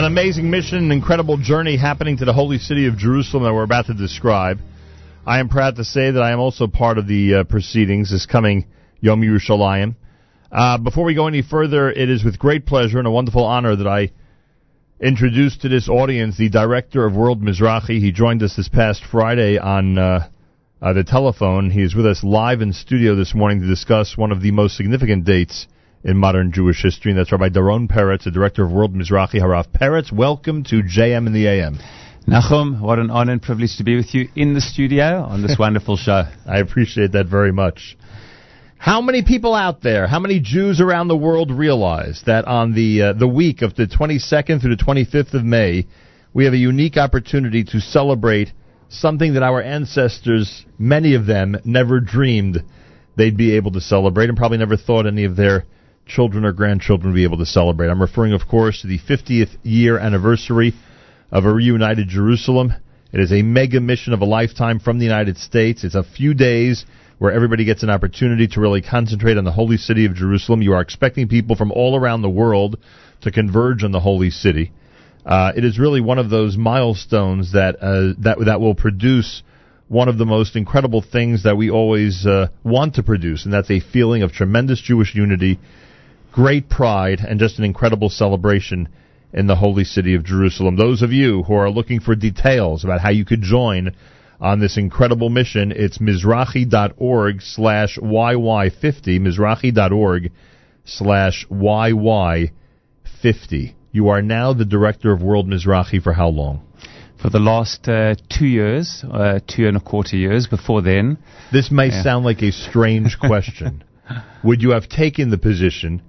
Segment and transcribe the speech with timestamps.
[0.00, 3.64] An amazing mission, an incredible journey happening to the holy city of Jerusalem that we're
[3.64, 4.58] about to describe.
[5.26, 8.24] I am proud to say that I am also part of the uh, proceedings this
[8.24, 8.64] coming
[9.00, 9.96] Yom Yerushalayim.
[10.50, 13.76] Uh, before we go any further, it is with great pleasure and a wonderful honor
[13.76, 14.12] that I
[15.00, 18.00] introduce to this audience the director of World Mizrachi.
[18.00, 20.30] He joined us this past Friday on uh,
[20.80, 21.68] uh, the telephone.
[21.68, 24.78] He is with us live in studio this morning to discuss one of the most
[24.78, 25.66] significant dates
[26.02, 29.34] in modern Jewish history, and that's Rabbi Doron Perez, the director of World Mizrachi.
[29.34, 31.78] Harav Perez, welcome to JM in the AM.
[32.26, 35.56] Nachum, what an honor and privilege to be with you in the studio on this
[35.58, 36.22] wonderful show.
[36.46, 37.98] I appreciate that very much.
[38.78, 43.02] How many people out there, how many Jews around the world realize that on the
[43.02, 45.86] uh, the week of the 22nd through the 25th of May,
[46.32, 48.52] we have a unique opportunity to celebrate
[48.88, 52.64] something that our ancestors, many of them, never dreamed
[53.16, 55.66] they'd be able to celebrate and probably never thought any of their
[56.10, 57.88] children or grandchildren be able to celebrate.
[57.88, 60.74] I'm referring, of course, to the 50th year anniversary
[61.30, 62.74] of a reunited Jerusalem.
[63.12, 65.84] It is a mega mission of a lifetime from the United States.
[65.84, 66.84] It's a few days
[67.18, 70.62] where everybody gets an opportunity to really concentrate on the holy city of Jerusalem.
[70.62, 72.78] You are expecting people from all around the world
[73.22, 74.72] to converge on the holy city.
[75.24, 79.42] Uh, it is really one of those milestones that uh, that that will produce
[79.88, 83.70] one of the most incredible things that we always uh, want to produce, and that's
[83.70, 85.58] a feeling of tremendous Jewish unity,
[86.32, 88.88] great pride, and just an incredible celebration
[89.32, 90.76] in the holy city of Jerusalem.
[90.76, 93.94] Those of you who are looking for details about how you could join
[94.40, 100.32] on this incredible mission, it's mizrachi.org slash YY50, mizrachi.org
[100.84, 103.74] slash YY50.
[103.92, 106.62] You are now the director of World Mizrachi for how long?
[107.20, 110.46] For the last uh, two years, uh, two and a quarter years.
[110.46, 111.18] Before then,
[111.52, 113.84] This may sound like a strange question.
[114.42, 116.00] Would you have taken the position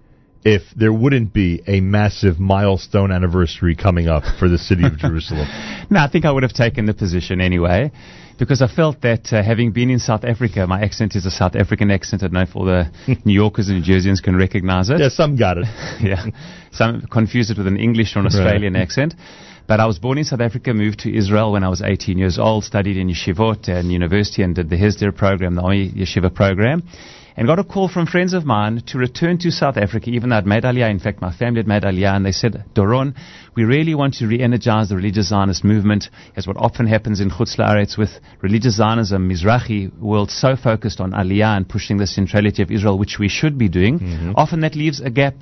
[0.43, 5.47] if there wouldn't be a massive milestone anniversary coming up for the city of Jerusalem?
[5.89, 7.91] no, I think I would have taken the position anyway,
[8.39, 11.55] because I felt that uh, having been in South Africa, my accent is a South
[11.55, 12.23] African accent.
[12.23, 12.91] I don't know if all the
[13.25, 14.99] New Yorkers and New Jerseyans can recognize it.
[14.99, 15.65] Yeah, some got it.
[16.01, 16.25] yeah.
[16.71, 19.13] Some confuse it with an English or an Australian accent.
[19.67, 22.39] But I was born in South Africa, moved to Israel when I was 18 years
[22.39, 26.83] old, studied in yeshivot and university and did the Hesder program, the Army Yeshiva program,
[27.41, 30.35] and got a call from friends of mine to return to South Africa, even though
[30.35, 30.91] I'd made Aliyah.
[30.91, 33.15] In fact, my family had made Aliyah, and they said, Doron,
[33.55, 37.57] we really want to re-energize the religious Zionist movement, as what often happens in Chutz
[37.57, 38.11] La'aretz with
[38.43, 43.17] religious Zionism, Mizrahi world so focused on Aliyah and pushing the centrality of Israel, which
[43.19, 43.97] we should be doing.
[43.97, 44.33] Mm-hmm.
[44.35, 45.33] Often that leaves a gap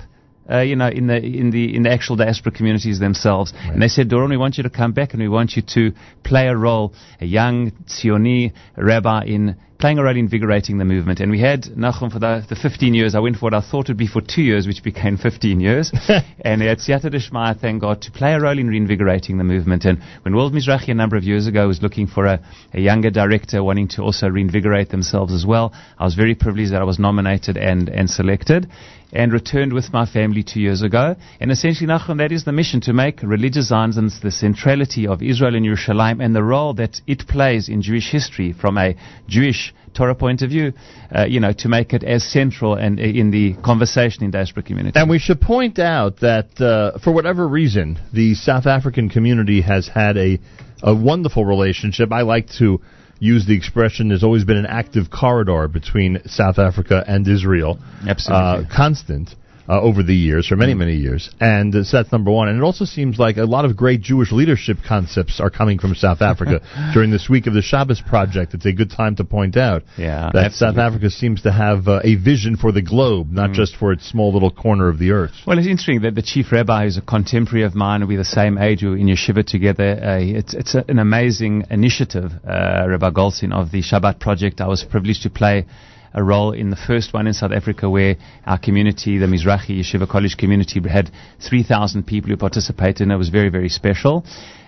[0.50, 3.52] uh, you know, in the in the in the actual diaspora communities themselves.
[3.52, 3.74] Right.
[3.74, 5.92] And they said, Doron, we want you to come back and we want you to
[6.24, 11.20] play a role, a young Zioni rabbi in playing a role in invigorating the movement.
[11.20, 13.14] And we had Nachum for the, the 15 years.
[13.14, 15.90] I went for what I thought would be for two years, which became 15 years.
[16.40, 19.86] and at Siyata Dishmaya, thank God, to play a role in reinvigorating the movement.
[19.86, 22.40] And when World Mizrachi a number of years ago was looking for a,
[22.74, 26.82] a younger director wanting to also reinvigorate themselves as well, I was very privileged that
[26.82, 28.68] I was nominated and, and selected
[29.12, 31.16] and returned with my family two years ago.
[31.40, 35.54] And essentially, Nachum, that is the mission to make religious Zionism the centrality of Israel
[35.54, 38.96] and Yerushalayim and the role that it plays in Jewish history from a
[39.28, 40.72] Jewish Torah point of view,
[41.14, 44.62] uh, you know, to make it as central and uh, in the conversation in diaspora
[44.62, 44.98] community.
[44.98, 49.88] And we should point out that uh, for whatever reason, the South African community has
[49.88, 50.38] had a
[50.82, 52.10] a wonderful relationship.
[52.12, 52.80] I like to
[53.20, 57.78] use the expression there's always been an active corridor between South Africa and Israel.
[58.08, 58.64] Absolutely.
[58.64, 59.34] Uh, constant.
[59.70, 61.30] Uh, over the years, for many, many years.
[61.38, 62.48] And uh, so that's number one.
[62.48, 65.94] And it also seems like a lot of great Jewish leadership concepts are coming from
[65.94, 66.60] South Africa
[66.92, 68.52] during this week of the Shabbos Project.
[68.52, 70.76] It's a good time to point out yeah, that absolutely.
[70.76, 73.54] South Africa seems to have uh, a vision for the globe, not mm.
[73.54, 75.30] just for its small little corner of the earth.
[75.46, 78.08] Well, it's interesting that the chief rabbi is a contemporary of mine.
[78.08, 78.82] We're the same age.
[78.82, 80.00] We're in yeshiva together.
[80.02, 84.60] Uh, it's it's a, an amazing initiative, uh, Rabbi Goldstein, of the Shabbat Project.
[84.60, 85.66] I was privileged to play
[86.12, 88.16] a role in the first one in South Africa where
[88.46, 91.10] our community, the Mizrachi Yeshiva College community, had
[91.48, 94.24] 3,000 people who participated and it was very, very special.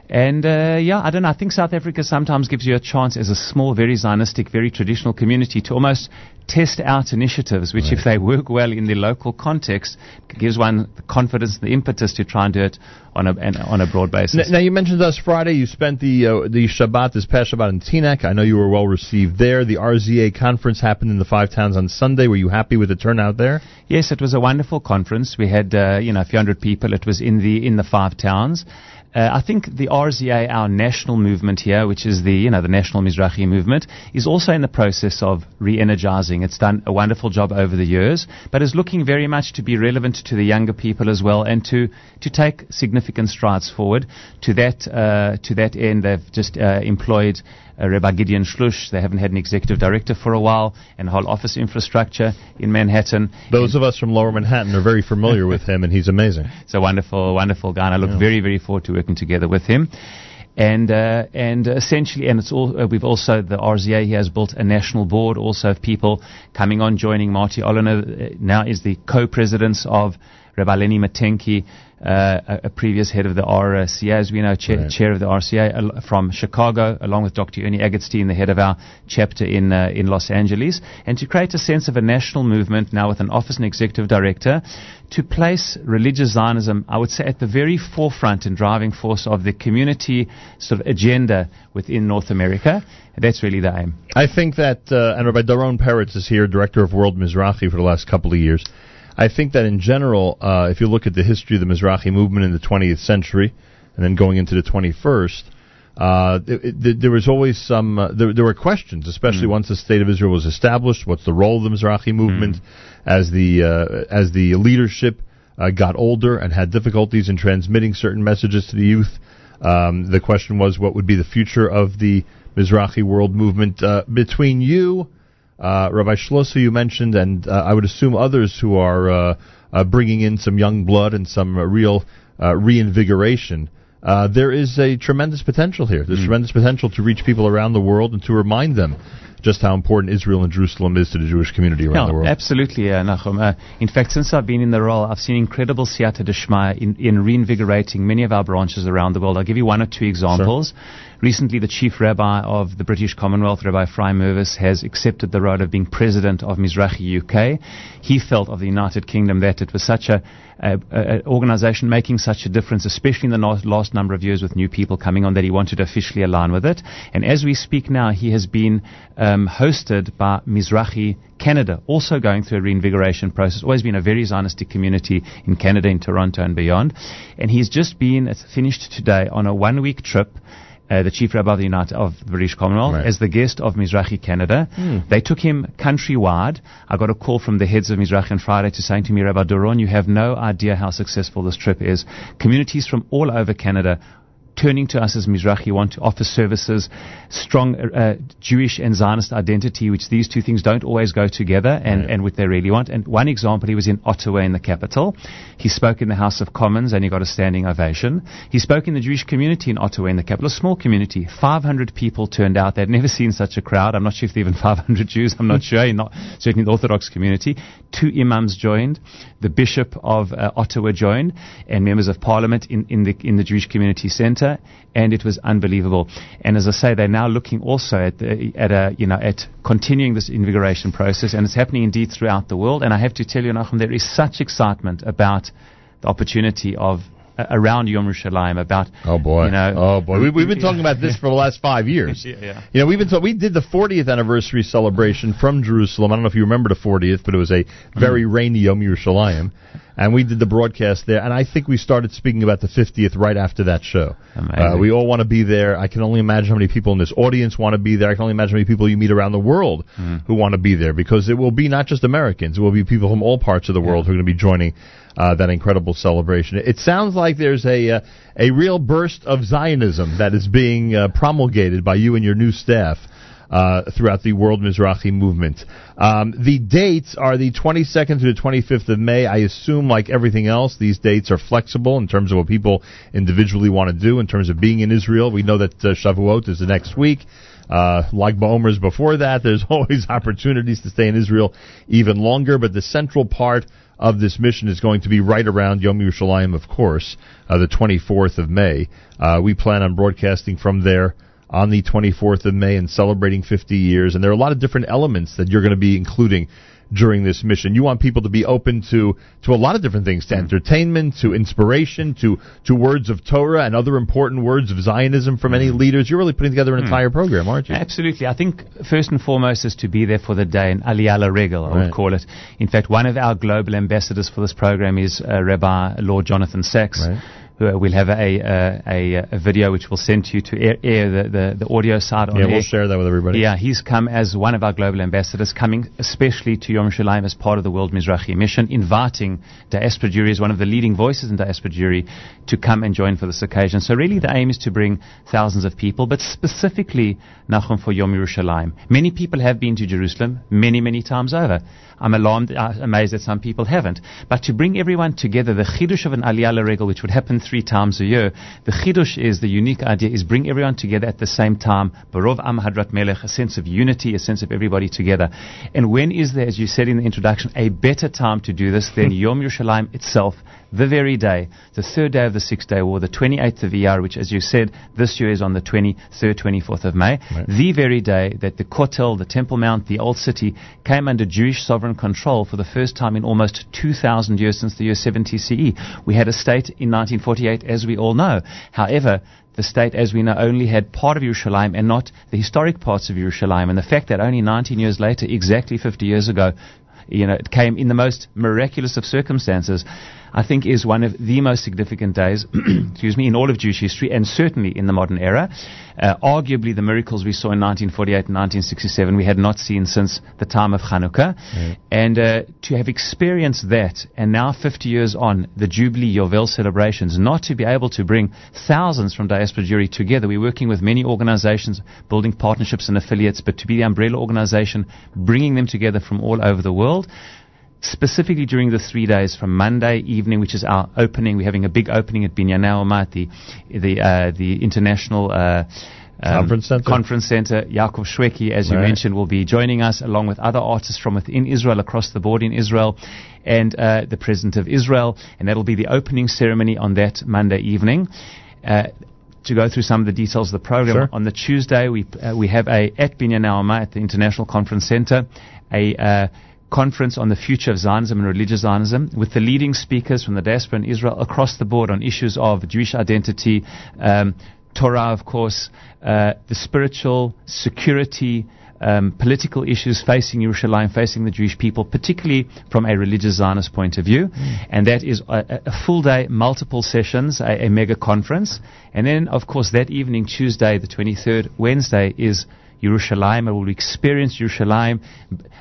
[0.09, 1.29] And uh, yeah, I don't know.
[1.29, 4.71] I think South Africa sometimes gives you a chance as a small, very Zionistic, very
[4.71, 6.11] traditional community to almost
[6.53, 7.99] test out initiatives, which, right.
[7.99, 9.97] if they work well in the local context,
[10.39, 12.79] gives one the confidence, the impetus to try and do it
[13.15, 13.33] on a
[13.67, 14.49] on a broad basis.
[14.49, 15.53] Now, now you mentioned us Friday.
[15.53, 18.25] You spent the uh, the Shabbat this past Shabbat in Teaneck.
[18.25, 19.65] I know you were well received there.
[19.65, 22.27] The RZA conference happened in the five towns on Sunday.
[22.27, 23.61] Were you happy with the turnout there?
[23.89, 25.37] Yes, it was a wonderful conference.
[25.39, 26.93] We had uh, you know a few hundred people.
[26.93, 28.65] It was in the in the five towns.
[29.15, 32.69] Uh, I think the RZA, our national movement here, which is the you know the
[32.69, 36.43] National Mizrahi movement, is also in the process of re-energizing.
[36.43, 39.77] It's done a wonderful job over the years, but is looking very much to be
[39.77, 41.89] relevant to the younger people as well and to,
[42.23, 44.07] to take significant strides forward.
[44.43, 47.41] To that, uh, to that end, they've just uh, employed
[47.81, 48.91] uh, Rabbi Gideon Shloush.
[48.91, 53.31] They haven't had an executive director for a while and whole office infrastructure in Manhattan.
[53.51, 56.47] Those of us from Lower Manhattan are very familiar with him, and he's amazing.
[56.63, 58.19] It's a wonderful, wonderful guy, and I look Yeah.
[58.19, 59.89] very, very forward to working together with him.
[60.55, 64.11] And uh, and essentially, and it's all uh, we've also the RZA.
[64.13, 66.23] Has built a national board also of people
[66.53, 67.33] coming on, joining.
[67.33, 70.17] Marty Oliner uh, now is the co-president of
[70.57, 71.65] Rabbi Lenny Matanky,
[72.05, 74.91] uh, a, a previous head of the RCA, as we know, chair, Right.
[74.91, 77.63] chair of the RCA al- from Chicago, along with Dr.
[77.65, 78.77] Ernie Agatstein, the head of our
[79.07, 82.93] chapter in uh, in Los Angeles, and to create a sense of a national movement
[82.93, 84.63] now with an office and executive director
[85.11, 89.45] to place religious Zionism, I would say, at the very forefront and driving force of
[89.45, 90.29] the community
[90.59, 92.83] sort of agenda within North America.
[93.17, 93.95] That's really the aim.
[94.17, 97.77] I think that, uh, and Rabbi Doron Perez is here, director of World Mizrahi for
[97.77, 98.65] the last couple of years.
[99.17, 102.13] I think that in general, uh, if you look at the history of the Mizrahi
[102.13, 103.53] movement in the 20th century,
[103.95, 105.43] and then going into the 21st,
[105.97, 109.77] uh, it, it, there was always some, uh, there, there were questions, especially once the
[109.77, 111.07] state of Israel was established.
[111.07, 112.57] What's the role of the Mizrahi movement
[113.05, 115.21] as the uh, as the leadership
[115.59, 119.19] uh, got older and had difficulties in transmitting certain messages to the youth?
[119.61, 122.25] Um, the question was, what would be the future of the
[122.57, 123.83] Mizrahi world movement?
[123.83, 125.09] Uh, between you,
[125.63, 129.35] uh, Rabbi Schlosso, you mentioned, and uh, I would assume others who are uh,
[129.73, 132.05] uh, bringing in some young blood and some real
[132.41, 133.71] uh, reinvigoration.
[134.03, 136.05] Uh, there is a tremendous potential here.
[136.05, 138.97] There's tremendous potential to reach people around the world and to remind them
[139.43, 142.29] just how important Israel and Jerusalem is to the Jewish community around the world.
[142.29, 143.41] absolutely, uh, Nachum.
[143.41, 146.97] Uh, in fact, since I've been in the role, I've seen incredible siyata deshmaya in,
[146.97, 149.37] in reinvigorating many of our branches around the world.
[149.37, 150.73] I'll give you one or two examples.
[151.21, 155.61] Recently, the chief rabbi of the British Commonwealth, Rabbi Ephraim Mirvis, has accepted the role
[155.61, 157.61] of being president of Mizrahi UK.
[158.01, 160.23] He felt of the United Kingdom that it was such a,
[160.59, 164.23] a, a a organization making such a difference, especially in the last, last number of
[164.23, 166.83] years with new people coming on, that he wanted to officially align with it.
[167.13, 168.83] And as we speak now, he has been
[169.17, 173.63] um, hosted by Mizrahi Canada, also going through a reinvigoration process.
[173.63, 176.95] Always been a very Zionistic community in Canada, in Toronto and beyond.
[177.39, 180.31] And he's just been it's finished today on a one-week trip.
[180.91, 183.07] Uh, the chief rabbi of the United of the British Commonwealth Right.
[183.07, 184.69] as the guest of Mizrahi Canada.
[185.09, 186.61] They took him countrywide.
[186.87, 189.23] I got a call from the heads of Mizrahi on Friday to saying to me,
[189.23, 192.05] Rabbi Doron, you have no idea how successful this trip is.
[192.39, 194.01] Communities from all over Canada
[194.57, 196.89] turning to us as Mizrahi want to offer services,
[197.31, 202.03] strong uh, Jewish and Zionist identity, which these two things don't always go together, and,
[202.03, 202.11] Right.
[202.11, 202.89] and what they really want.
[202.89, 205.17] And one example, he was in Ottawa in the capital.
[205.57, 208.23] He spoke in the House of Commons and he got a standing ovation.
[208.51, 211.27] He spoke in the Jewish community in Ottawa in the capital, a small community.
[211.41, 212.75] 500 people turned out.
[212.75, 213.95] They'd never seen such a crowd.
[213.95, 215.35] I'm not sure if even 500 Jews.
[215.39, 215.93] I'm not sure.
[215.93, 217.57] Not, certainly the Orthodox community.
[217.93, 219.01] Two imams joined.
[219.41, 221.33] The Bishop of uh, Ottawa joined
[221.69, 224.42] and members of parliament in, in the, in the Jewish community center.
[224.95, 226.09] And it was unbelievable.
[226.43, 229.43] And as I say, they're now looking also at, the, at a, you know, at
[229.65, 231.33] continuing this invigoration process.
[231.33, 232.83] And it's happening indeed throughout the world.
[232.83, 235.51] And I have to tell you, Nachum, there is such excitement about
[236.03, 237.01] the opportunity of
[237.39, 239.47] uh, around Yom Yerushalayim about Oh boy!
[239.47, 240.21] you know oh boy!
[240.21, 242.27] We, we've been talking about this for the last five years.
[242.33, 242.63] Yeah, yeah.
[242.73, 246.13] You know, we've been ta- we did the 40th anniversary celebration from Jerusalem.
[246.13, 247.65] I don't know if you remember the 40th, but it was a
[247.99, 248.33] very mm.
[248.33, 249.51] rainy Yom Yerushalayim,
[249.97, 251.23] and we did the broadcast there.
[251.23, 254.17] And I think we started speaking about the 50th right after that show.
[254.37, 255.77] Uh, we all want to be there.
[255.77, 258.11] I can only imagine how many people in this audience want to be there.
[258.11, 259.85] I can only imagine how many people you meet around the world
[260.27, 262.59] who want to be there because it will be not just Americans.
[262.59, 264.39] It will be people from all parts of the world who are going to be
[264.39, 264.75] joining
[265.17, 266.59] uh, that incredible celebration.
[266.59, 268.01] It sounds like there's a uh,
[268.39, 272.51] a real burst of Zionism that is being uh, promulgated by you and your new
[272.51, 272.99] staff.
[273.53, 275.63] Uh, throughout the World Mizrahi movement.
[275.99, 279.27] Um, the dates are the 22nd to the 25th of May.
[279.27, 282.83] I assume, like everything else, these dates are flexible in terms of what people
[283.13, 285.31] individually want to do in terms of being in Israel.
[285.31, 287.27] We know that uh, Shavuot is the next week.
[287.69, 289.43] Uh, Lag BaOmer is before that.
[289.43, 291.53] There's always opportunities to stay in Israel
[291.89, 293.67] even longer, but the central part
[293.99, 297.19] of this mission is going to be right around Yom Yerushalayim, of course,
[297.51, 298.89] uh, the 24th of May.
[299.21, 301.15] Uh, we plan on broadcasting from there
[301.53, 304.15] on the 24th of May and celebrating 50 years.
[304.15, 306.49] And there are a lot of different elements that you're going to be including
[306.93, 307.75] during this mission.
[307.75, 310.45] You want people to be open to to a lot of different things, to mm-hmm.
[310.45, 315.55] entertainment, to inspiration, to to words of Torah and other important words of Zionism from
[315.55, 315.79] any mm-hmm.
[315.79, 316.11] leaders.
[316.11, 316.87] You're really putting together an mm.
[316.87, 317.75] entire program, aren't you?
[317.75, 318.27] Absolutely.
[318.27, 321.65] I think first and foremost is to be there for the day, an aliyah Regel,
[321.65, 321.85] I Right.
[321.85, 322.27] would call it.
[322.59, 326.63] In fact, one of our global ambassadors for this program is uh, Rabbi Lord Jonathan
[326.63, 327.07] Sachs.
[327.07, 327.23] Right.
[327.63, 331.11] Uh, we'll have a, a, a video which we'll send to you to air, air
[331.11, 333.39] the, the, the audio side on Yeah, we'll share that with everybody.
[333.39, 337.35] Yeah, he's come as one of our global ambassadors, coming especially to Yom Shalayim as
[337.35, 341.31] part of the World Mizrahi Mission, inviting Diaspora Jewry as one of the leading voices
[341.31, 342.09] in Diaspora Jewry
[342.49, 343.81] to come and join for this occasion.
[343.81, 345.01] So really the aim is to bring
[345.31, 348.73] thousands of people, but specifically Nachum for Yom Yerushalayim.
[348.91, 351.61] Many people have been to Jerusalem many, many times over.
[351.99, 354.01] I'm alarmed, uh, amazed that some people haven't.
[354.29, 357.63] But to bring everyone together, the chidush of an Aliyah Regel, which would happen three
[357.63, 358.33] times a year,
[358.65, 362.41] the chidush is, the unique idea is bring everyone together at the same time, Barov
[362.43, 365.29] Am Hadrat Melech, a sense of unity, a sense of everybody together.
[365.75, 368.71] And when is there, as you said in the introduction, a better time to do
[368.71, 370.35] this than Yom Yerushalayim itself,
[370.73, 374.01] the very day, the third day of the sixth day, or the 28th of Iyar,
[374.03, 377.47] which, as you said, this year is on the 23rd, 24th of May, Right.
[377.47, 381.63] the very day that the Kotel, the Temple Mount, the Old City came under Jewish
[381.65, 385.73] sovereign control for the first time in almost 2,000 years since the year 70 CE.
[386.07, 388.41] We had a state in 1948, as we all know.
[388.73, 389.21] However,
[389.55, 393.11] the state, as we know, only had part of Yerushalayim and not the historic parts
[393.11, 393.69] of Yerushalayim.
[393.69, 396.53] And the fact that only 19 years later, exactly 50 years ago,
[397.09, 399.85] you know, it came in the most miraculous of circumstances,
[400.33, 402.47] I think is one of the most significant days,
[402.91, 405.51] excuse me, in all of Jewish history and certainly in the modern era.
[405.99, 410.21] Uh, arguably, the miracles we saw in 1948 and 1967 we had not seen since
[410.39, 411.37] the time of Hanukkah.
[411.91, 417.19] And uh, to have experienced that, and now 50 years on, the Jubilee Yovel celebrations,
[417.19, 418.33] not to be able to bring
[418.67, 420.29] thousands from Diaspora Jewry together.
[420.29, 424.87] We're working with many organizations, building partnerships and affiliates, but to be the umbrella organization,
[425.15, 427.07] bringing them together from all over the world
[427.83, 431.37] specifically during the three days from Monday evening, which is our opening.
[431.37, 433.29] We're having a big opening at Binyanei HaUma, the
[433.79, 435.31] the uh, the international.
[435.31, 435.65] Uh,
[436.25, 436.85] um, Conference center?
[436.85, 437.63] Conference Center.
[437.63, 438.87] Yaakov Shwekey, as you Right.
[438.87, 442.45] mentioned, will be joining us along with other artists from within Israel, across the board
[442.45, 442.97] in Israel,
[443.45, 445.17] and uh, the President of Israel.
[445.41, 448.07] And that'll be the opening ceremony on that Monday evening.
[448.65, 448.85] Uh,
[449.45, 450.95] to go through some of the details of the program.
[450.95, 451.09] Sure.
[451.13, 454.87] On the Tuesday, we uh, we have a at Binyanei HaUma at the International Conference
[454.87, 455.27] Center,
[455.73, 456.29] a uh,
[456.73, 460.43] conference on the future of Zionism and religious Zionism with the leading speakers from the
[460.43, 463.63] diaspora in Israel across the board on issues of Jewish identity,
[464.01, 464.35] um,
[464.75, 465.69] Torah, of course,
[466.03, 468.47] uh, the spiritual security.
[468.85, 473.97] Um, political issues facing Yerushalayim, facing the Jewish people, particularly from a religious Zionist point
[473.97, 474.29] of view.
[474.71, 478.59] And that is a, a- a full day, multiple sessions, a, a mega conference.
[478.93, 482.47] And then, of course, that evening, Tuesday, the 23rd, Wednesday, is
[482.83, 483.49] Yerushalayim.
[483.49, 485.01] I will experience Yerushalayim.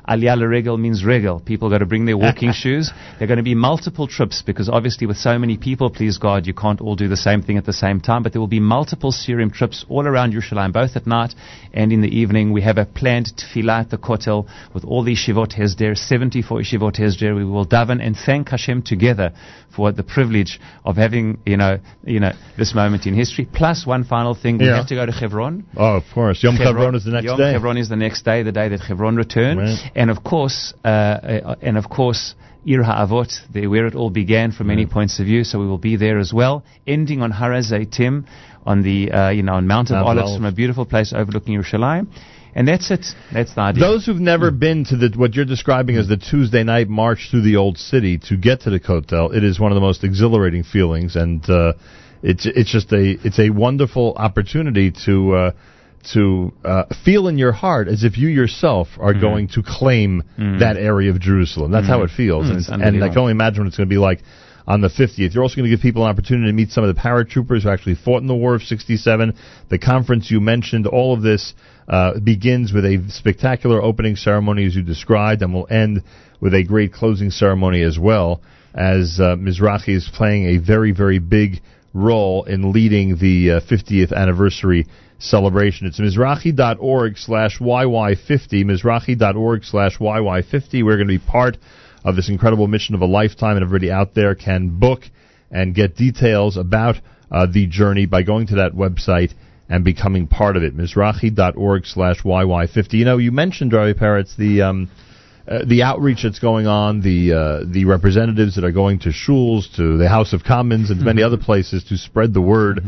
[0.07, 1.39] Aliyah Regel means regel.
[1.39, 2.91] People got to bring their walking shoes.
[3.19, 6.47] There are going to be multiple trips because obviously with so many people, please God,
[6.47, 8.23] you can't all do the same thing at the same time.
[8.23, 11.33] But there will be multiple Syrian trips all around Yerushalayim, both at night
[11.73, 12.51] and in the evening.
[12.51, 16.97] We have a planned tefillah at the Kotel with all the Yeshivot Hesder, 74 Yeshivot
[16.99, 17.35] Hesder.
[17.35, 19.31] We will daven and thank Hashem together
[19.75, 23.47] for the privilege of having, you know, you know, this moment in history.
[23.53, 24.77] Plus one final thing, we Yeah.
[24.77, 25.63] have to go to Hebron.
[25.77, 26.43] Oh, of course.
[26.43, 27.51] Yom Chevron is the next Yom day.
[27.53, 29.91] Hebron is the next day, the day that Hebron returned, Right.
[29.95, 34.67] and of course, uh, and of course, Ir HaAvot, the, where it all began from
[34.67, 35.43] many points of view.
[35.43, 37.59] So we will be there as well, ending on Har
[37.91, 38.25] Tim
[38.65, 40.37] on the uh, you know on Mount of Mount Olives Olives.
[40.37, 42.07] from a beautiful place overlooking Yerushalayim,
[42.53, 43.05] and that's it.
[43.33, 43.81] That's the idea.
[43.83, 47.41] Those who've never been to the what you're describing as the Tuesday night march through
[47.41, 50.63] the old city to get to the Kotel, it is one of the most exhilarating
[50.63, 51.73] feelings, and uh,
[52.21, 55.51] it's it's just a it's a wonderful opportunity to uh,
[56.13, 59.21] to uh, feel in your heart as if you yourself are Mm-hmm.
[59.21, 60.23] going to claim
[60.59, 61.71] that area of Jerusalem.
[61.71, 63.93] That's how it feels, Mm, and, and I can only imagine what it's going to
[63.93, 64.19] be like.
[64.67, 66.95] On the 50th, you're also going to give people an opportunity to meet some of
[66.95, 69.33] the paratroopers who actually fought in the War of 67.
[69.69, 71.55] The conference you mentioned, all of this
[71.87, 76.03] uh, begins with a spectacular opening ceremony as you described, and will end
[76.39, 78.41] with a great closing ceremony as well,
[78.75, 81.59] as uh, Mizrahi is playing a very, very big
[81.93, 84.87] role in leading the uh, 50th anniversary
[85.19, 85.87] celebration.
[85.87, 90.83] It's Mizrahi.org slash YY50, Mizrahi.org slash YY50.
[90.83, 91.57] We're going to be part
[92.03, 95.03] of this incredible mission of a lifetime, and everybody out there can book
[95.51, 96.95] and get details about
[97.29, 99.33] uh, the journey by going to that website
[99.69, 100.75] and becoming part of it.
[100.75, 102.93] Mizrahi.org slash YY50.
[102.93, 104.89] You know, you mentioned, Ravi Perez, the, um,
[105.51, 109.65] uh, the outreach that's going on, the, uh, the representatives that are going to shuls,
[109.75, 112.79] to the House of Commons, and to many other places to spread the word,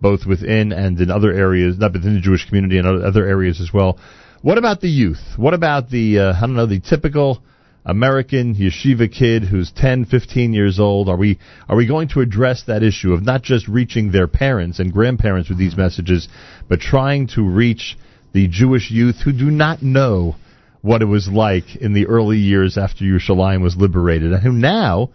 [0.00, 3.60] both within and in other areas, not within the Jewish community and other other areas
[3.60, 3.98] as well.
[4.40, 5.20] What about the youth?
[5.36, 7.42] What about the, uh, I don't know, the typical
[7.84, 11.08] American yeshiva kid who's 10, 15 years old?
[11.08, 14.78] Are we are we going to address that issue of not just reaching their parents
[14.78, 16.28] and grandparents with these messages,
[16.68, 17.98] but trying to reach
[18.32, 20.36] the Jewish youth who do not know
[20.82, 25.10] what it was like in the early years after Yerushalayim was liberated, and who now,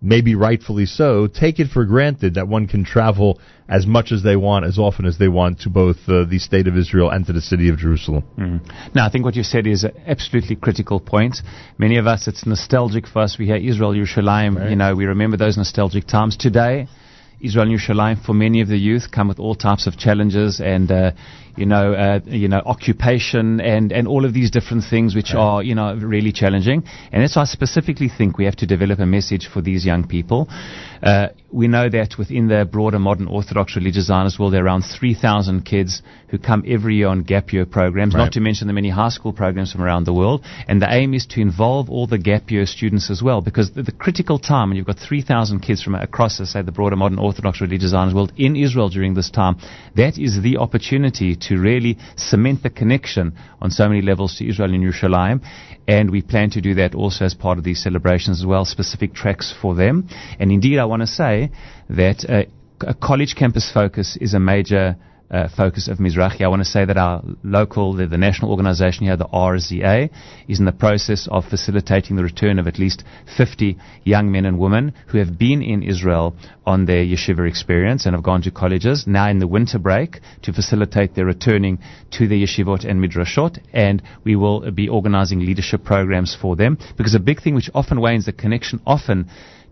[0.00, 4.36] maybe rightfully so, take it for granted that one can travel as much as they
[4.36, 7.32] want, as often as they want, to both uh, the state of Israel and to
[7.32, 8.22] the city of Jerusalem.
[8.38, 8.94] Mm.
[8.94, 11.38] Now, I think what you said is an absolutely critical point.
[11.78, 13.36] Many of us, it's nostalgic for us.
[13.38, 14.70] We hear Israel, Yerushalayim, right.
[14.70, 16.36] you know, we remember those nostalgic times.
[16.36, 16.86] Today,
[17.40, 20.90] Israel and Yerushalayim for many of the youth come with all types of challenges and
[20.90, 21.12] uh,
[21.58, 25.62] you know uh, you know occupation and and all of these different things which are
[25.62, 29.06] you know really challenging and that's why I specifically think we have to develop a
[29.06, 30.48] message for these young people
[31.02, 34.82] uh, we know that within the broader modern Orthodox religious Zionist world, there are around
[34.82, 38.24] 3,000 kids who come every year on gap year programs, right.
[38.24, 40.44] not to mention the many high school programs from around the world.
[40.66, 43.82] And the aim is to involve all the gap year students as well, because the,
[43.82, 47.60] the critical time, when you've got 3,000 kids from across, say, the broader modern Orthodox
[47.62, 49.56] religious Zionist world in Israel during this time,
[49.96, 54.74] that is the opportunity to really cement the connection on so many levels to Israel
[54.74, 55.42] and Yerushalayim.
[55.86, 59.14] And we plan to do that also as part of these celebrations as well, specific
[59.14, 60.08] tracks for them.
[60.38, 61.50] And indeed, I want to say
[61.88, 62.44] that uh,
[62.86, 64.96] a college campus focus is a major
[65.30, 66.42] uh, focus of Mizrahi.
[66.42, 70.10] I want to say that our local, the, the, national organization here, the RZA,
[70.48, 73.04] is in the process of facilitating the return of at least
[73.36, 78.14] 50 young men and women who have been in Israel on their yeshiva experience and
[78.14, 81.78] have gone to colleges now in the winter break to facilitate their returning
[82.10, 83.58] to the yeshivot and midrashot.
[83.72, 88.00] And we will be organizing leadership programs for them because a big thing which often
[88.00, 89.28] wanes the connection often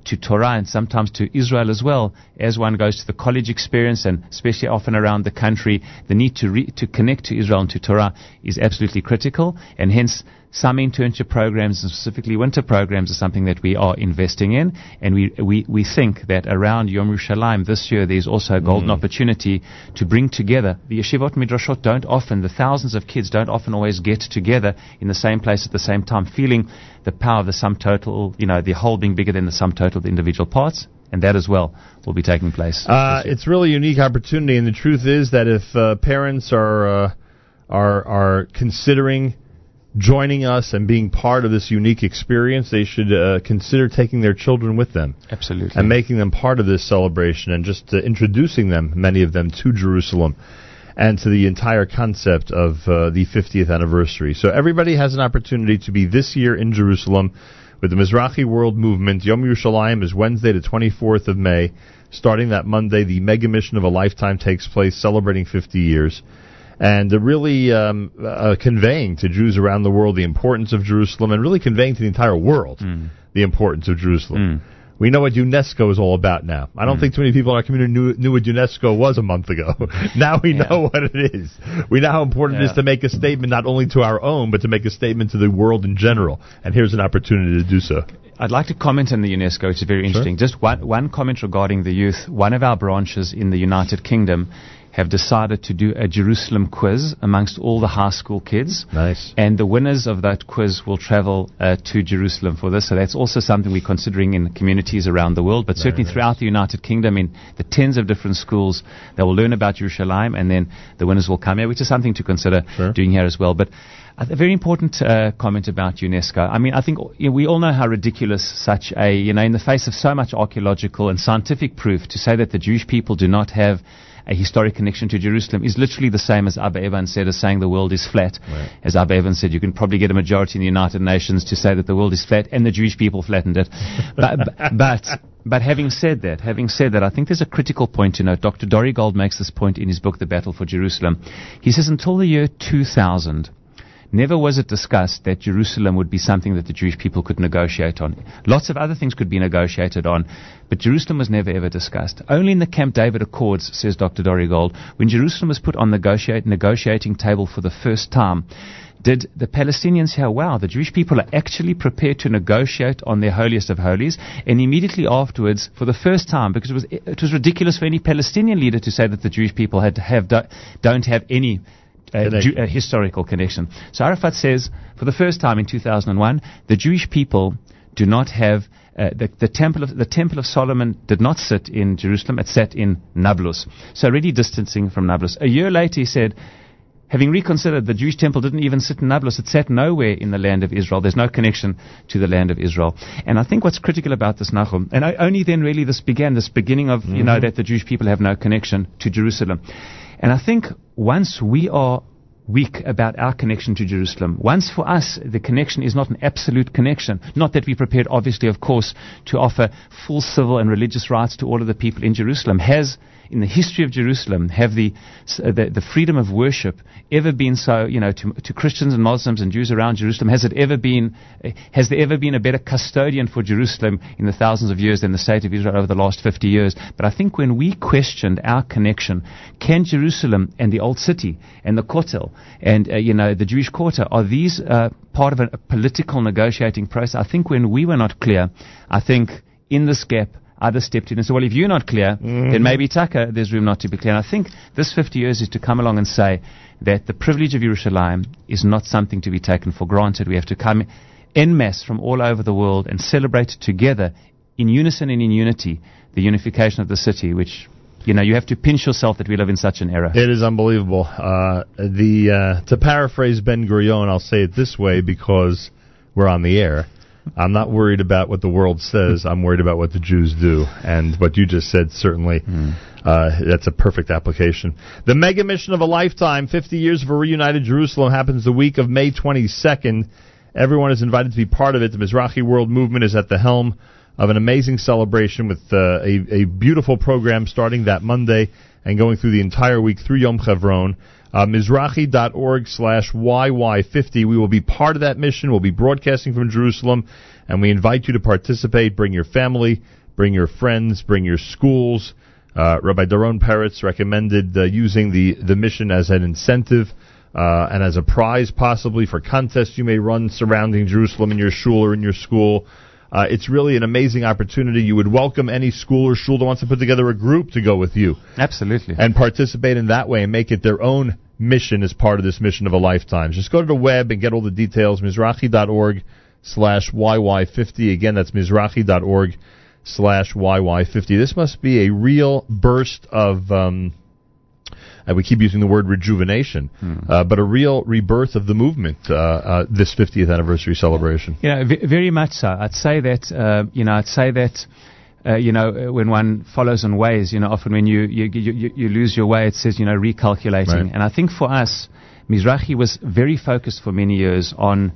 [0.06, 4.04] to Torah and sometimes to Israel as well as one goes to the college experience
[4.04, 7.70] and especially often around the country, the need to, re- to connect to Israel and
[7.70, 9.56] to Torah is absolutely critical.
[9.78, 10.22] And hence
[10.56, 14.72] some internship programs and specifically winter programs are something that we are investing in.
[15.02, 18.88] And we, we, we think that around Yom Yerushalayim this year there's also a golden
[18.88, 18.92] mm.
[18.92, 19.62] opportunity
[19.96, 20.78] to bring together.
[20.88, 25.08] The yeshivot midrashot don't often, the thousands of kids don't often always get together in
[25.08, 26.68] the same place at the same time, feeling
[27.04, 29.72] the power of the sum total, you know, the whole being bigger than the sum
[29.72, 32.84] total of the individual parts and that as well will be taking place.
[32.88, 36.88] Uh, it's really a unique opportunity, and the truth is that if uh, parents are
[36.88, 37.14] uh,
[37.68, 39.34] are are considering
[39.98, 44.34] joining us and being part of this unique experience, they should uh, consider taking their
[44.34, 45.14] children with them.
[45.30, 45.72] Absolutely.
[45.74, 49.50] And making them part of this celebration and just uh, introducing them, many of them,
[49.62, 50.36] to Jerusalem
[50.96, 54.34] and to the entire concept of uh, the 50th anniversary.
[54.34, 57.34] So everybody has an opportunity to be this year in Jerusalem
[57.82, 59.24] with the Mizrahi World Movement.
[59.24, 61.72] Yom Yerushalayim is Wednesday, the 24th of May.
[62.10, 66.22] Starting that Monday, the mega mission of a lifetime takes place, celebrating 50 years
[66.78, 71.40] and really um, uh, conveying to Jews around the world the importance of Jerusalem and
[71.40, 73.08] really conveying to the entire world mm.
[73.34, 74.60] the importance of Jerusalem.
[74.60, 74.72] Mm.
[74.98, 76.70] We know what UNESCO is all about now.
[76.76, 77.00] I don't mm.
[77.00, 79.74] think too many people in our community knew, knew what UNESCO was a month ago.
[80.16, 80.68] now we yeah.
[80.68, 81.50] know what it is.
[81.90, 82.66] We know how important yeah.
[82.66, 84.90] it is to make a statement not only to our own, but to make a
[84.90, 86.40] statement to the world in general.
[86.64, 88.02] And here's an opportunity to do so.
[88.38, 90.36] I'd like to comment on the UNESCO, It's very interesting.
[90.36, 90.46] Sure.
[90.46, 92.28] Just one, one comment regarding the youth.
[92.28, 94.50] One of our branches in the United Kingdom
[94.96, 98.86] have decided to do a Jerusalem quiz amongst all the high school kids.
[98.94, 99.34] Nice.
[99.36, 102.88] And the winners of that quiz will travel uh, to Jerusalem for this.
[102.88, 106.12] So that's also something we're considering in communities around the world, but Very certainly nice.
[106.14, 108.82] throughout the United Kingdom in the tens of different schools.
[109.18, 112.14] They will learn about Jerusalem and then the winners will come here, which is something
[112.14, 112.94] to consider sure.
[112.94, 113.52] doing here as well.
[113.52, 113.68] But
[114.16, 116.38] a very important uh, comment about UNESCO.
[116.38, 119.42] I mean, I think you know, we all know how ridiculous such a, you know,
[119.42, 122.86] in the face of so much archaeological and scientific proof to say that the Jewish
[122.86, 123.80] people do not have
[124.26, 127.60] a historic connection to Jerusalem is literally the same as Abba Eban said, as saying
[127.60, 128.38] the world is flat.
[128.48, 128.70] Right.
[128.82, 131.56] As Abba Eban said, you can probably get a majority in the United Nations to
[131.56, 133.68] say that the world is flat, and the Jewish people flattened it.
[134.16, 134.38] but,
[134.76, 135.06] but,
[135.44, 138.40] but having said that, having said that, I think there's a critical point to note.
[138.40, 138.66] Dr.
[138.66, 141.22] Dore Gold makes this point in his book, The Battle for Jerusalem.
[141.60, 143.50] He says until the year 2000,
[144.16, 148.00] Never was it discussed that Jerusalem would be something that the Jewish people could negotiate
[148.00, 148.16] on.
[148.46, 150.24] Lots of other things could be negotiated on,
[150.70, 152.22] but Jerusalem was never ever discussed.
[152.26, 154.22] Only in the Camp David Accords, says Dr.
[154.22, 158.46] Dore Gold, when Jerusalem was put on the negotiating table for the first time,
[159.02, 163.32] did the Palestinians hear, wow, the Jewish people are actually prepared to negotiate on their
[163.32, 164.16] holiest of holies?
[164.46, 167.98] And immediately afterwards, for the first time, because it was, it was ridiculous for any
[167.98, 170.26] Palestinian leader to say that the Jewish people had to have,
[170.80, 171.60] don't have any
[172.16, 173.68] a, Ju- a, historical connection.
[173.92, 177.54] So Arafat says, for the first time in 2001, the Jewish people
[177.94, 178.64] do not have
[178.98, 182.46] uh, the, the, temple of the Temple of Solomon did not sit in Jerusalem; it
[182.46, 183.66] sat in Nablus.
[183.92, 185.36] So already distancing from Nablus.
[185.40, 186.34] A year later, he said.
[187.08, 189.38] Having reconsidered, the Jewish temple didn't even sit in Nablus.
[189.38, 191.00] It sat nowhere in the land of Israel.
[191.00, 192.96] There's no connection to the land of Israel.
[193.24, 196.48] And I think what's critical about this, Nahum, and only then really this began, this
[196.48, 197.14] beginning of, mm-hmm.
[197.14, 199.60] you know, that the Jewish people have no connection to Jerusalem.
[200.20, 202.02] And I think once we are
[202.46, 204.38] weak about our connection to Jerusalem.
[204.40, 207.20] Once for us, the connection is not an absolute connection.
[207.34, 208.94] Not that we're prepared, obviously, of course,
[209.26, 209.70] to offer
[210.06, 212.60] full civil and religious rights to all of the people in Jerusalem.
[212.60, 212.98] Has
[213.30, 214.92] in the history of Jerusalem have the,
[215.42, 219.02] uh, the, the freedom of worship ever been so, you know, to, to Christians and
[219.02, 220.28] Muslims and Jews around Jerusalem?
[220.28, 224.26] Has it ever been, uh, has there ever been a better custodian for Jerusalem in
[224.26, 226.74] the thousands of years than the state of Israel over the last 50 years?
[226.96, 229.22] But I think when we questioned our connection,
[229.60, 233.68] can Jerusalem and the old city and the Kotel and, uh, you know, the Jewish
[233.68, 237.14] quarter, are these uh, part of a, a political negotiating process?
[237.14, 238.50] I think when we were not clear,
[238.90, 239.30] I think
[239.70, 240.28] in this gap,
[240.60, 242.50] others stepped in and said, well, if you're not clear, mm-hmm.
[242.50, 244.14] then maybe Taka, there's room not to be clear.
[244.14, 246.40] And I think this 50 years is to come along and say
[246.82, 250.28] that the privilege of Yerushalayim is not something to be taken for granted.
[250.28, 250.86] We have to come
[251.34, 254.12] en masse from all over the world and celebrate together
[254.56, 255.80] in unison and in unity
[256.14, 257.68] the unification of the city, which
[258.06, 260.12] you know, you have to pinch yourself that we live in such an era.
[260.14, 261.04] It is unbelievable.
[261.04, 265.70] Uh, the uh, to paraphrase Ben Gurion, I'll say it this way because
[266.14, 266.86] we're on the air.
[267.36, 269.24] I'm not worried about what the world says.
[269.26, 270.64] I'm worried about what the Jews do.
[270.84, 272.74] And what you just said, certainly, mm.
[273.04, 274.76] uh, that's a perfect application.
[275.06, 278.78] The mega mission of a lifetime, 50 years of a reunited Jerusalem, happens the week
[278.78, 280.08] of May 22nd.
[280.54, 281.92] Everyone is invited to be part of it.
[281.92, 283.78] The Mizrahi World Movement is at the helm
[284.18, 288.50] of an amazing celebration with uh, a, a beautiful program starting that Monday
[288.84, 290.96] and going through the entire week through Yom Chevron
[291.36, 294.26] uh, Mizrahi.org slash YY50.
[294.26, 295.50] We will be part of that mission.
[295.50, 297.06] We'll be broadcasting from Jerusalem,
[297.46, 298.96] and we invite you to participate.
[298.96, 299.82] Bring your family,
[300.16, 302.14] bring your friends, bring your schools.
[302.54, 306.86] Uh, Rabbi Doron Perez recommended uh, using the, the mission as an incentive
[307.34, 311.50] uh, and as a prize, possibly for contests you may run surrounding Jerusalem in your
[311.50, 312.64] shul or in your school.
[313.12, 314.80] Uh, it's really an amazing opportunity.
[314.80, 317.60] You would welcome any school or shul that wants to put together a group to
[317.60, 318.14] go with you.
[318.38, 318.94] Absolutely.
[318.98, 322.40] And participate in that way and make it their own mission as part of this
[322.40, 323.32] mission of a lifetime.
[323.32, 326.02] Just go to the web and get all the details, mizrahi.org
[326.42, 327.92] slash YY50.
[327.92, 329.36] Again, that's mizrahi.org
[329.84, 331.06] slash YY50.
[331.08, 333.92] This must be a real burst of, um,
[335.06, 336.98] and we keep using the word rejuvenation, hmm.
[337.08, 341.36] uh, but a real rebirth of the movement, uh, uh, this 50th anniversary celebration.
[341.42, 342.48] Yeah, v- very much so.
[342.48, 344.66] I'd say that, uh, you know, I'd say that
[345.26, 348.24] uh, you know, uh, when one follows on Waze, you know, often when you, you,
[348.32, 350.84] you, you lose your way, it says, you know, recalculating.
[350.84, 350.92] Right.
[350.94, 351.88] And I think for us,
[352.30, 354.92] Mizrahi was very focused for many years on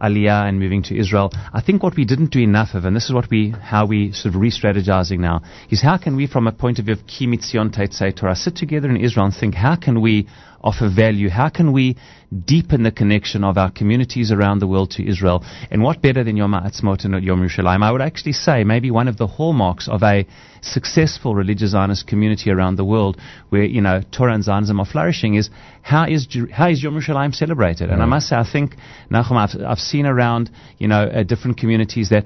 [0.00, 1.30] Aliyah and moving to Israel.
[1.52, 4.12] I think what we didn't do enough of, and this is what we, how we
[4.12, 7.26] sort of re-strategizing now, is how can we, from a point of view of Ki
[7.26, 7.72] Mitzion
[8.14, 10.28] Torah, sit together in Israel and think, how can we
[10.66, 11.30] offer value?
[11.30, 11.96] How can we
[12.44, 15.44] deepen the connection of our communities around the world to Israel?
[15.70, 17.82] And what better than Yom HaAtzmaut and Yom Yerushalayim?
[17.82, 20.26] I would actually say maybe one of the hallmarks of a
[20.62, 23.16] successful religious Zionist community around the world
[23.50, 25.50] where, you know, Torah and Zionism are flourishing is
[25.82, 27.90] how is, how is Yom Yerushalayim celebrated?
[27.90, 28.74] And I must say, I think,
[29.10, 32.24] Nachum, I've, I've seen around, you know, uh, different communities that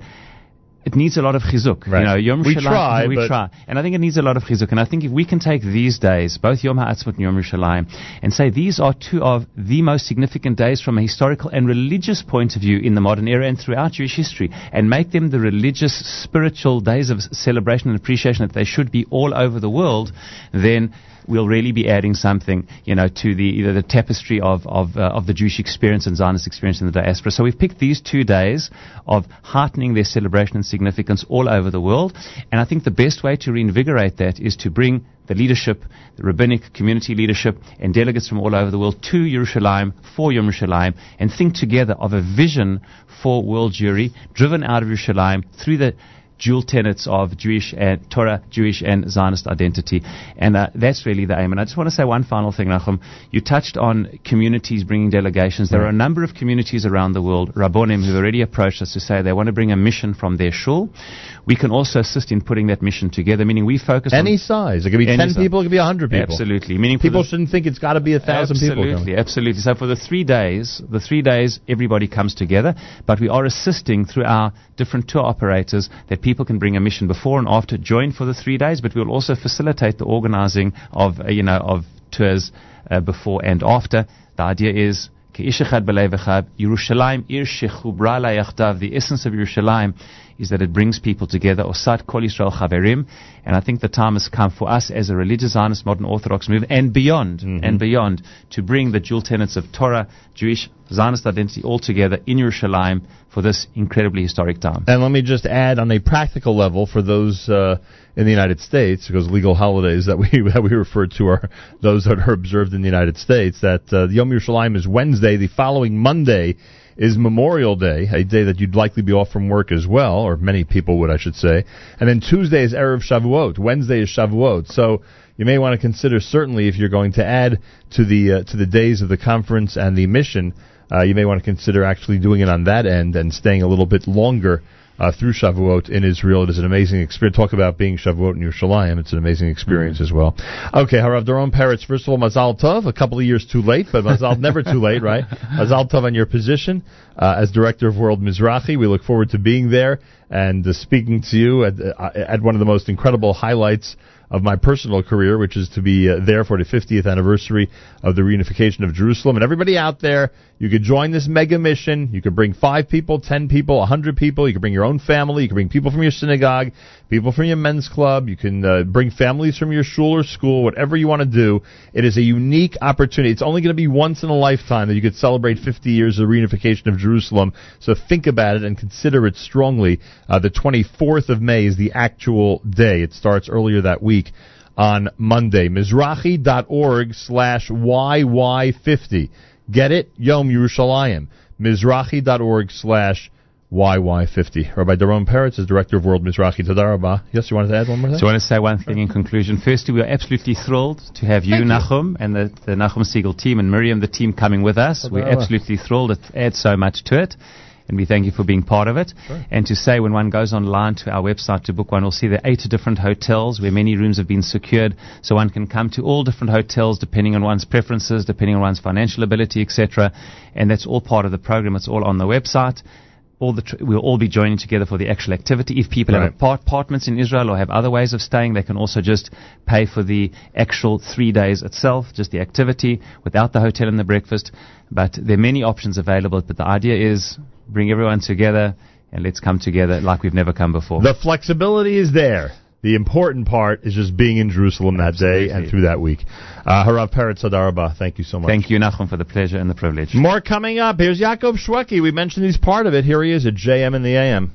[0.85, 1.87] it needs a lot of chizuk.
[1.87, 2.01] Right.
[2.01, 4.45] You know, Yom we try, we try, and I think it needs a lot of
[4.45, 4.71] chizuk.
[4.71, 7.87] And I think if we can take these days, both Yom Ha'atzmaut and Yom Yerushalayim,
[8.23, 12.23] and say these are two of the most significant days from a historical and religious
[12.23, 15.39] point of view in the modern era and throughout Jewish history, and make them the
[15.39, 20.13] religious, spiritual days of celebration and appreciation that they should be all over the world,
[20.53, 20.95] then
[21.27, 25.01] we'll really be adding something, you know, to the either the tapestry of of, uh,
[25.01, 27.33] of the Jewish experience and Zionist experience in the diaspora.
[27.33, 28.71] So we've picked these two days
[29.07, 32.17] of heightening their celebration and significance all over the world,
[32.51, 35.85] and I think the best way to reinvigorate that is to bring the leadership,
[36.17, 40.97] the rabbinic community leadership, and delegates from all over the world to Yerushalayim for Yerushalayim
[41.21, 42.81] and think together of a vision
[43.23, 45.95] for world Jewry driven out of Yerushalayim through the
[46.41, 50.03] dual tenets of Jewish and Torah, Jewish and Zionist identity.
[50.37, 51.53] And uh, that's really the aim.
[51.53, 53.01] And I just want to say one final thing, Nachum.
[53.31, 55.71] You touched on communities bringing delegations.
[55.71, 59.01] There are a number of communities around the world, Rabbonim, who've already approached us to
[59.01, 60.91] say they want to bring a mission from their shul.
[61.47, 64.87] We can also assist in putting that mission together, meaning we focus on any size.
[64.87, 65.37] It could be 10 size.
[65.37, 66.23] people, it could be 100 people.
[66.31, 66.79] Absolutely.
[66.79, 68.83] Meaning people shouldn't think it's got to be a thousand people.
[68.83, 69.61] Absolutely, absolutely.
[69.61, 72.75] So for the three days, the three days, everybody comes together,
[73.07, 77.07] but we are assisting through our different tour operators that people can bring a mission
[77.07, 81.21] before and after, join for the three days, but we'll also facilitate the organizing of,
[81.21, 82.53] uh, you know, of tours
[82.91, 84.07] uh, before and after.
[84.37, 85.11] The idea is
[88.81, 89.95] The essence of Yerushalayim
[90.41, 91.63] is that it brings people together.
[91.63, 93.07] Osat Kol Yisrael Chaverim.
[93.45, 96.49] And I think the time has come for us as a religious Zionist modern Orthodox
[96.49, 97.65] movement and beyond, mm-hmm.
[97.65, 102.39] and beyond, to bring the dual tenets of Torah, Jewish Zionist identity all together in
[102.39, 104.85] Yerushalayim for this incredibly historic time.
[104.89, 107.77] And let me just add on a practical level for those uh,
[108.17, 111.49] in the United States, because legal holidays that we that we refer to are
[111.81, 113.61] those that are observed in the United States.
[113.61, 115.37] That uh, Yom Yerushalayim is Wednesday.
[115.37, 116.57] The following Monday
[117.01, 120.37] is Memorial Day, a day that you'd likely be off from work as well, or
[120.37, 121.65] many people would, I should say.
[121.99, 123.59] And then Tuesday is Erev Shavuot.
[123.59, 124.67] Wednesday is Shavuot.
[124.67, 125.01] So
[125.39, 127.61] you may want to consider certainly if you're going to add
[127.93, 130.53] to the uh, to the days of the conference and the mission,
[130.93, 133.67] uh, you may want to consider actually doing it on that end and staying a
[133.67, 134.63] little bit longer
[135.01, 136.45] uh, through Shavuot in Israel.
[136.45, 137.37] It is an amazing experience.
[137.37, 138.99] Talk about being Shavuot in Yerushalayim.
[138.99, 140.05] It's an amazing experience mm-hmm.
[140.05, 140.37] as well.
[140.75, 142.87] Okay, Harav Doron Perez, first of all, Mazal Tov.
[142.87, 145.25] A couple of years too late, but Mazal never too late, right?
[145.25, 146.85] Mazal Tov on your position
[147.17, 148.79] uh, as Director of World Mizrachi.
[148.79, 152.55] We look forward to being there and uh, speaking to you at, uh, at one
[152.55, 153.97] of the most incredible highlights
[154.31, 157.69] of my personal career, which is to be uh, there for the 50th anniversary
[158.03, 159.37] of the reunification of Jerusalem.
[159.37, 162.11] And everybody out there, you could join this mega mission.
[162.13, 164.47] You could bring five people, ten people, a hundred people.
[164.47, 165.43] You could bring your own family.
[165.43, 166.73] You could bring people from your synagogue,
[167.09, 168.29] people from your men's club.
[168.29, 171.63] You can uh, bring families from your shul or school, whatever you want to do.
[171.93, 173.33] It is a unique opportunity.
[173.33, 176.19] It's only going to be once in a lifetime that you could celebrate 50 years
[176.19, 177.53] of the reunification of Jerusalem.
[177.81, 179.99] So think about it and consider it strongly.
[180.31, 183.03] Uh, the 24th of May is the actual day.
[183.03, 184.31] It starts earlier that week
[184.77, 185.69] on Monday.
[185.69, 189.31] Mizrachi.org slash YY50.
[189.69, 190.09] Get it?
[190.17, 191.27] Yom Yerushalayim.
[191.61, 193.33] Mizrachi.org slash
[193.73, 194.77] YY50.
[194.77, 197.25] Rabbi Doron Perez is Director of World Mizrahi Tadarabah.
[197.33, 198.19] Yes, you wanted to add one more thing?
[198.19, 199.61] So I want to say one thing in conclusion.
[199.65, 202.17] Firstly, we are absolutely thrilled to have you, Thank Nachum, you.
[202.21, 205.09] and the, the Nachum Segal team, and Miriam, the team, coming with us.
[205.11, 206.13] We're absolutely thrilled.
[206.13, 207.35] It adds so much to it
[207.91, 209.13] and we thank you for being part of it.
[209.27, 209.45] Sure.
[209.51, 212.29] And to say when one goes online to our website to book one, will see
[212.29, 215.91] there are eight different hotels where many rooms have been secured, so one can come
[215.91, 220.13] to all different hotels depending on one's preferences, depending on one's financial ability, etc.
[220.55, 221.75] And that's all part of the program.
[221.75, 222.81] It's all on the website
[223.41, 225.81] all the tr- we'll all be joining together for the actual activity.
[225.81, 226.25] If people right.
[226.25, 229.31] have apart- apartments in Israel or have other ways of staying, they can also just
[229.67, 234.05] pay for the actual three days itself, just the activity without the hotel and the
[234.05, 234.53] breakfast.
[234.91, 236.43] But there are many options available.
[236.43, 238.77] But the idea is bring everyone together
[239.11, 241.01] and let's come together like we've never come before.
[241.01, 242.53] The flexibility is there.
[242.83, 246.21] The important part is just being in Jerusalem that day and through that week.
[246.65, 248.49] Uh, Harav Perez Sadaraba, thank you so much.
[248.49, 250.15] Thank you, Nachum, for the pleasure and the privilege.
[250.15, 250.99] More coming up.
[250.99, 252.03] Here's Yaakov Shwekey.
[252.03, 253.05] We mentioned he's part of it.
[253.05, 254.55] Here he is at JM in the AM.